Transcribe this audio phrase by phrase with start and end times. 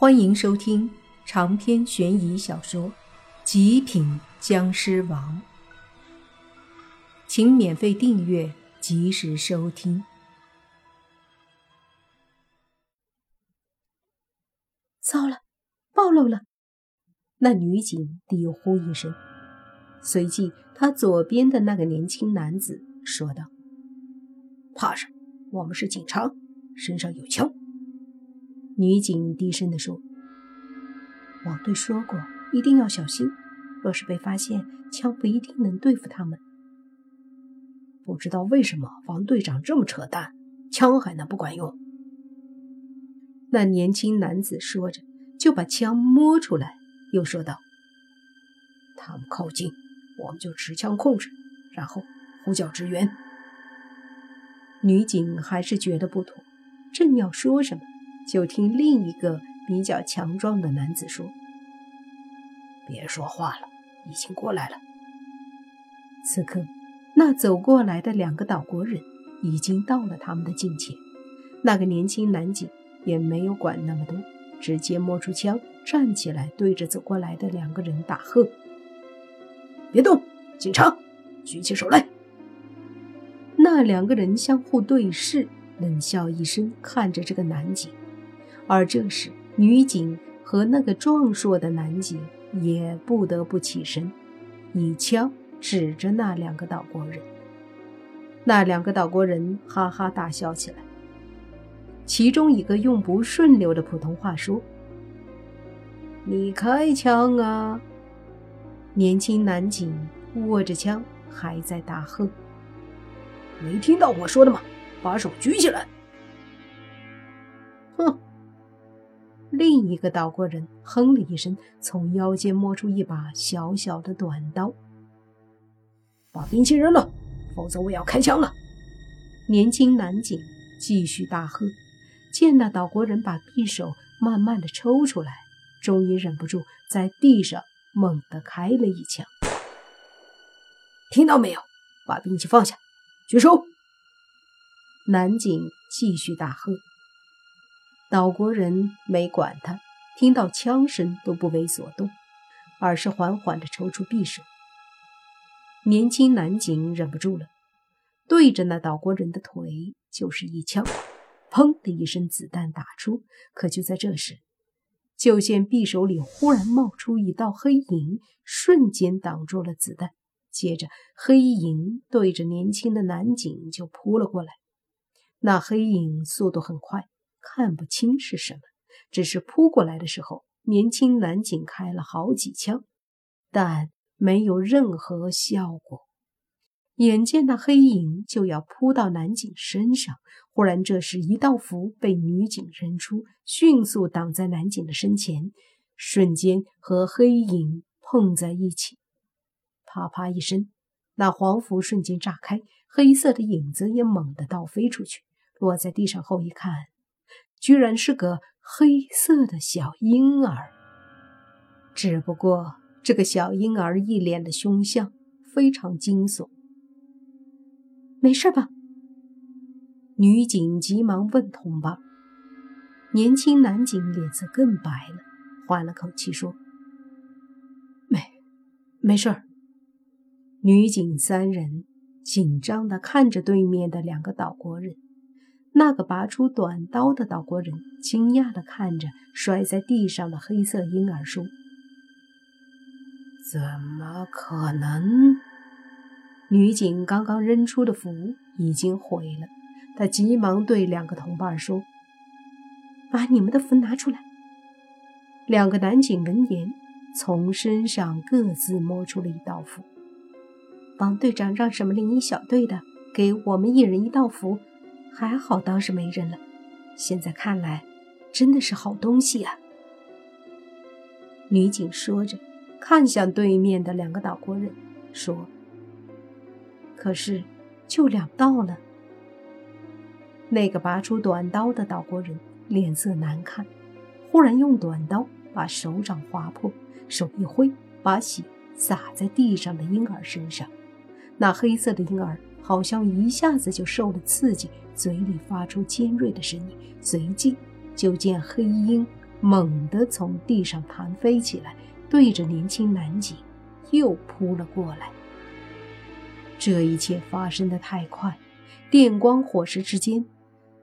[0.00, 0.88] 欢迎收听
[1.26, 2.88] 长篇悬疑小说
[3.42, 5.42] 《极品僵尸王》，
[7.26, 10.04] 请免费订阅，及时收听。
[15.00, 15.38] 糟了，
[15.92, 16.42] 暴露了！
[17.38, 19.12] 那女警低呼一声，
[20.00, 23.42] 随即她左边的那个年轻男子说道
[24.76, 25.58] ：“怕什么？
[25.58, 26.30] 我们是警察，
[26.76, 27.52] 身上有枪。”
[28.80, 30.00] 女警低声地说
[31.44, 32.16] ：“王队说过，
[32.52, 33.28] 一定要小心。
[33.82, 36.38] 若是被发现，枪不一定能对付他们。
[38.04, 40.32] 不知道为什么王队长这么扯淡，
[40.70, 41.76] 枪还能不管用？”
[43.50, 45.02] 那年轻男子说着，
[45.40, 46.76] 就把枪摸出来，
[47.12, 47.58] 又说道
[48.96, 49.72] ：“他们靠近，
[50.24, 51.28] 我们就持枪控制，
[51.74, 52.04] 然后
[52.44, 53.10] 呼叫支援。”
[54.84, 56.36] 女警还是觉得不妥，
[56.92, 57.82] 正要说什么。
[58.28, 61.30] 就听另一个比较强壮的男子说
[62.86, 63.68] ：“别说话了，
[64.06, 64.76] 已经过来了。”
[66.22, 66.66] 此刻，
[67.14, 69.00] 那走过来的两个岛国人
[69.42, 70.94] 已经到了他们的近前。
[71.62, 72.68] 那个年轻男警
[73.06, 74.14] 也没有管那么多，
[74.60, 78.46] 直接摸出枪，站起来对着走过来的两个人大喝
[79.90, 80.22] ：“别动！
[80.58, 80.98] 警察，
[81.46, 82.06] 举起手来！”
[83.56, 85.48] 那两个人相互对视，
[85.80, 87.90] 冷笑一声，看着这个男警。
[88.68, 92.20] 而这时，女警和那个壮硕的男警
[92.52, 94.12] 也不得不起身，
[94.74, 97.18] 以枪指着那两个岛国人。
[98.44, 100.76] 那两个岛国人哈哈大笑起来。
[102.04, 104.60] 其中一个用不顺溜的普通话说
[106.24, 107.80] ：“你开枪啊！”
[108.94, 109.94] 年轻男警
[110.46, 112.28] 握着枪还在大喝
[113.62, 114.60] ：“没听到我说的吗？
[115.02, 115.86] 把手举起来！”
[119.58, 124.72] 另一个岛国人哼了一声，从腰间摸出一把小小的短刀，
[126.30, 127.10] 把兵器扔了，
[127.56, 128.52] 否则我要开枪了！
[129.48, 130.38] 年轻男警
[130.80, 131.66] 继续大喝。
[132.32, 133.90] 见那岛国人把匕首
[134.20, 135.32] 慢慢的抽出来，
[135.82, 137.60] 终于忍不住在地上
[137.96, 139.26] 猛地开了一枪。
[141.10, 141.60] 听到没有？
[142.06, 142.76] 把兵器放下，
[143.28, 143.64] 举手！
[145.08, 146.72] 男警继续大喝。
[148.10, 149.80] 岛国人没管他，
[150.16, 152.08] 听到枪声都不为所动，
[152.80, 154.42] 而是缓缓地抽出匕首。
[155.84, 157.48] 年轻男警忍不住了，
[158.26, 160.86] 对着那岛国人的腿就是一枪，
[161.50, 163.24] 砰的一声，子弹打出。
[163.52, 164.38] 可就在这时，
[165.18, 170.12] 就见匕首里忽然冒出一道黑影，瞬间挡住了子弹。
[170.50, 174.50] 接着，黑影对着年轻的男警就扑了过来。
[175.40, 177.04] 那黑影速度很快。
[177.54, 178.60] 看不清是什么，
[179.10, 182.84] 只是扑过来的时候，年轻男警开了好几枪，
[183.50, 186.02] 但没有任何效果。
[186.96, 190.16] 眼见那黑影就要扑到男警身上，
[190.52, 195.52] 忽然这时一道符被女警扔出，迅速挡在男警的身前，
[195.96, 198.98] 瞬间和黑影碰在一起，
[199.86, 200.70] 啪啪一声，
[201.14, 205.22] 那黄符瞬间炸开，黑色的影子也猛地倒飞出去，
[205.60, 206.72] 落在地上后一看。
[207.60, 210.70] 居然是个黑色的小婴儿，
[211.94, 215.12] 只不过这个小婴儿一脸的凶相，
[215.54, 216.48] 非常惊悚。
[218.20, 218.68] 没事吧？
[220.16, 221.98] 女警急忙问同伴。
[223.14, 225.22] 年轻男警脸色更白了，
[225.66, 226.54] 缓了口气说
[228.06, 228.20] ：“没，
[229.00, 229.42] 没事。”
[230.60, 231.84] 女警三人
[232.22, 234.96] 紧张地看着对面的两个岛国人。
[235.78, 237.72] 那个拔出短刀的岛国人
[238.02, 241.46] 惊讶地看着摔在地上的黑色婴儿，书
[243.52, 243.60] ：“怎
[243.96, 245.36] 么可能？”
[246.50, 248.10] 女警刚刚扔出的符
[248.56, 249.46] 已经毁了，
[249.96, 251.84] 她急忙对两个同伴说
[253.12, 254.18] ：“把你们的符拿出来。”
[255.46, 256.72] 两个男警闻言，
[257.14, 259.84] 从身上各自摸出了一道符。
[260.98, 262.80] 王队长让什么另一小队的
[263.14, 264.58] 给我们一人一道符。
[265.18, 266.38] 还好当时没扔了，
[266.94, 267.82] 现在看来，
[268.30, 269.58] 真的是好东西啊！
[271.48, 272.38] 女警说着，
[272.78, 274.70] 看向对面的两个岛国人，
[275.12, 275.48] 说
[276.94, 277.42] ：“可是，
[277.88, 278.78] 就两道了。”
[280.50, 282.38] 那个拔出短刀的岛国人
[282.68, 283.66] 脸色难看，
[284.30, 286.70] 忽然用短刀把手掌划破，
[287.08, 287.68] 手一挥，
[288.04, 288.44] 把血
[288.76, 290.68] 洒在地上的婴儿身上。
[291.38, 292.38] 那黑色的婴儿。
[292.68, 297.56] 好像一下子就受了刺激，嘴里发出尖锐的声音，随即
[297.96, 299.06] 就见黑鹰
[299.40, 301.74] 猛地从地上弹飞起来，
[302.10, 303.38] 对着年轻男警
[303.90, 305.08] 又扑了过来。
[306.58, 308.36] 这一切发生的太快，
[308.90, 310.26] 电光火石之间，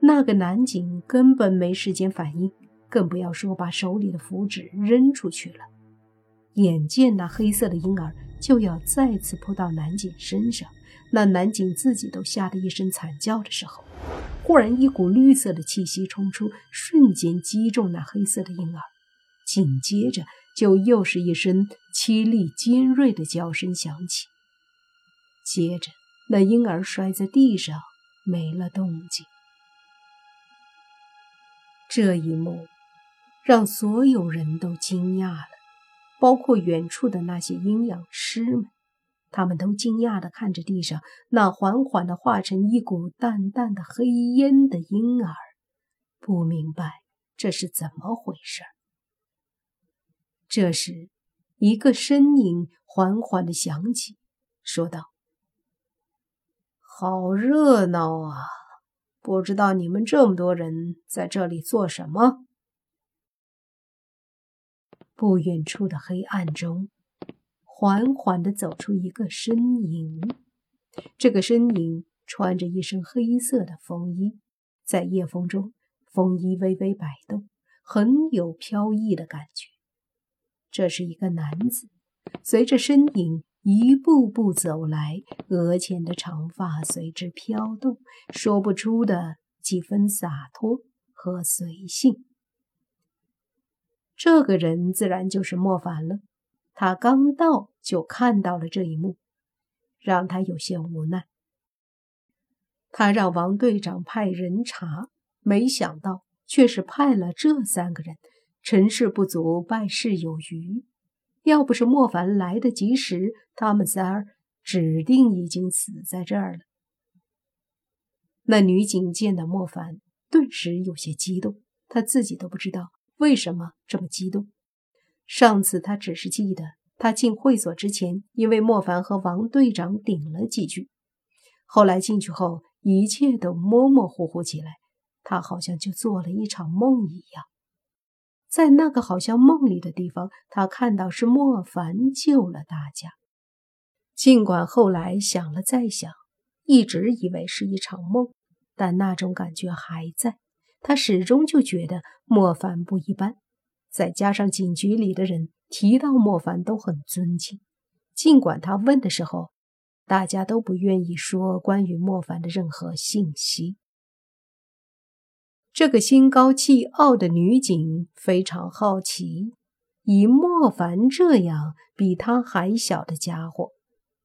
[0.00, 2.50] 那个男警根本没时间反应，
[2.88, 5.58] 更不要说把手里的符纸扔出去了。
[6.54, 10.68] 眼见那黑色的婴儿就要再次扑到南景身上，
[11.10, 13.84] 那南景自己都吓得一声惨叫的时候，
[14.42, 18.82] 忽然一股绿色的气息冲出，瞬间击中那黑色的婴儿，
[19.46, 20.24] 紧接着
[20.56, 24.26] 就又是一声凄厉尖锐的叫声响起。
[25.44, 25.90] 接着，
[26.28, 27.80] 那婴儿摔在地上，
[28.24, 29.24] 没了动静。
[31.88, 32.66] 这一幕
[33.44, 35.55] 让所有人都惊讶了，
[36.20, 38.66] 包括远处的那些阴阳师们，
[39.30, 45.34] 他们都惊讶地看着地上那缓缓地化成一股淡淡的黑烟的婴儿，
[46.18, 46.90] 不明白
[47.36, 48.62] 这是怎么回事。
[50.48, 51.10] 这时，
[51.56, 54.16] 一个声音缓缓地响起，
[54.62, 55.10] 说道。
[56.98, 58.36] 好热闹啊！
[59.20, 62.46] 不知道你们这么多人在这里做什么？
[65.16, 66.88] 不远处的黑暗中，
[67.64, 70.20] 缓缓地走出一个身影。
[71.18, 74.38] 这个身影穿着一身黑色的风衣，
[74.84, 75.72] 在夜风中，
[76.12, 77.48] 风衣微微摆动，
[77.82, 79.70] 很有飘逸的感觉。
[80.70, 81.88] 这是一个男子，
[82.44, 83.42] 随着身影。
[83.68, 87.98] 一步步走来，额前的长发随之飘动，
[88.32, 92.25] 说不出的几分洒脱和随性。
[94.16, 96.18] 这个人自然就是莫凡了。
[96.72, 99.16] 他刚到就看到了这一幕，
[99.98, 101.26] 让他有些无奈。
[102.90, 105.08] 他让王队长派人查，
[105.40, 108.16] 没想到却是派了这三个人，
[108.62, 110.84] 成事不足败事有余。
[111.42, 114.26] 要不是莫凡来得及时，他们仨儿
[114.62, 116.58] 指定已经死在这儿了。
[118.44, 124.48] 那女警见到莫凡，顿时有些激动，她自己都不知道为什么这么激动。
[125.26, 126.64] 上次他只是记得，
[126.96, 130.88] 他进会所之前，因为莫凡和王队长顶了几句，
[131.64, 134.76] 后来进去后，一切都模模糊糊起来，
[135.22, 137.44] 他好像就做了一场梦一样。
[138.48, 143.10] 在那个好像梦里的地方，他看到是莫凡救了大家。
[144.14, 146.12] 尽管后来想了再想，
[146.64, 148.28] 一直以为是一场梦，
[148.74, 150.38] 但那种感觉还在。
[150.86, 153.34] 他始终就觉得莫凡不一般。
[153.90, 157.58] 再加上警局里的人提到莫凡都很尊敬，
[158.14, 159.50] 尽管他问的时候，
[160.06, 163.74] 大家都不愿意说关于莫凡的任何信息。
[165.72, 169.54] 这个心高气傲的女警非常好奇，
[170.04, 173.72] 以莫凡这样比他还小的家伙，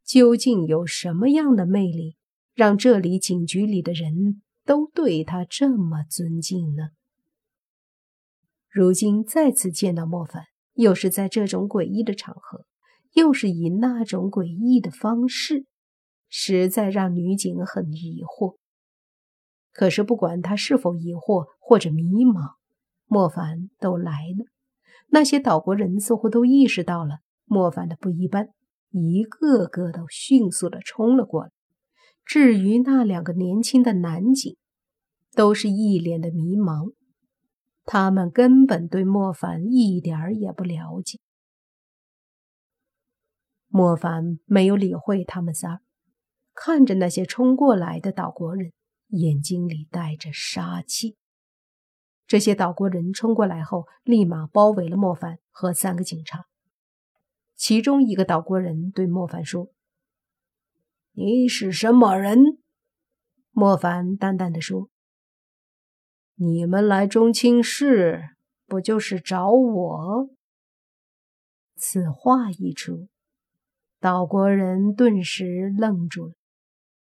[0.05, 2.17] 究竟有什么样的魅力，
[2.53, 6.89] 让这里警局里的人都对他这么尊敬呢？
[8.69, 12.65] 如今再次见到莫凡，又是在这种诡异的场合，
[13.13, 15.65] 又是以那种诡异的方式，
[16.29, 18.55] 实在让女警很疑惑。
[19.73, 22.55] 可是，不管他是否疑惑或者迷茫，
[23.07, 24.45] 莫凡都来了。
[25.07, 28.49] 那些岛国人似乎都意识到了莫凡的不一般，
[28.91, 31.51] 一个个都迅速的冲了过来。
[32.31, 34.56] 至于那两个年轻的男警，
[35.33, 36.94] 都是一脸的迷茫，
[37.83, 41.19] 他们根本对莫凡一点儿也不了解。
[43.68, 45.81] 莫凡没有理会他们仨，
[46.54, 48.71] 看着那些冲过来的岛国人。
[49.09, 51.18] 眼睛里带着杀气。
[52.26, 56.45] 这些岛国人冲过来后，立马包围了莫凡和三个警察。
[57.57, 59.68] 其中一个岛国人对莫凡说
[61.23, 62.40] ：“你是什么人？”
[63.54, 64.90] 莫凡淡淡的说
[66.35, 68.21] ：“你们来中青市，
[68.66, 70.30] 不就是找我？”
[71.78, 73.07] 此话一出，
[73.99, 76.33] 岛国人顿时愣住了。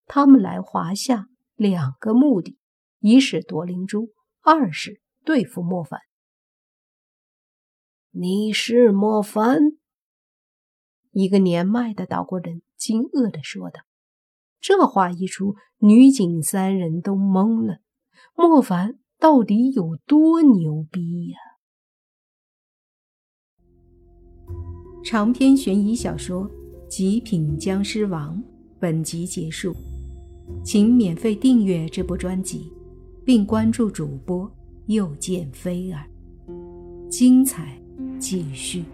[0.06, 1.28] 他们来华夏。
[1.54, 2.58] 两个目的：
[2.98, 6.02] 一是夺灵珠，二是对付莫凡。
[8.10, 9.58] 你是莫凡？
[11.12, 13.85] 一个年迈的岛国人惊愕的说道。
[14.60, 17.78] 这话一出，女警三人都懵了。
[18.34, 21.36] 莫凡到底有多牛逼呀？
[25.04, 26.50] 长篇悬疑小说
[26.88, 28.36] 《极品僵尸王》
[28.80, 29.74] 本集结束。
[30.64, 32.72] 请免费订阅这部专辑，
[33.24, 34.48] 并关注主播
[34.86, 36.08] 又见菲儿。
[37.10, 37.80] 精彩
[38.18, 38.84] 继续。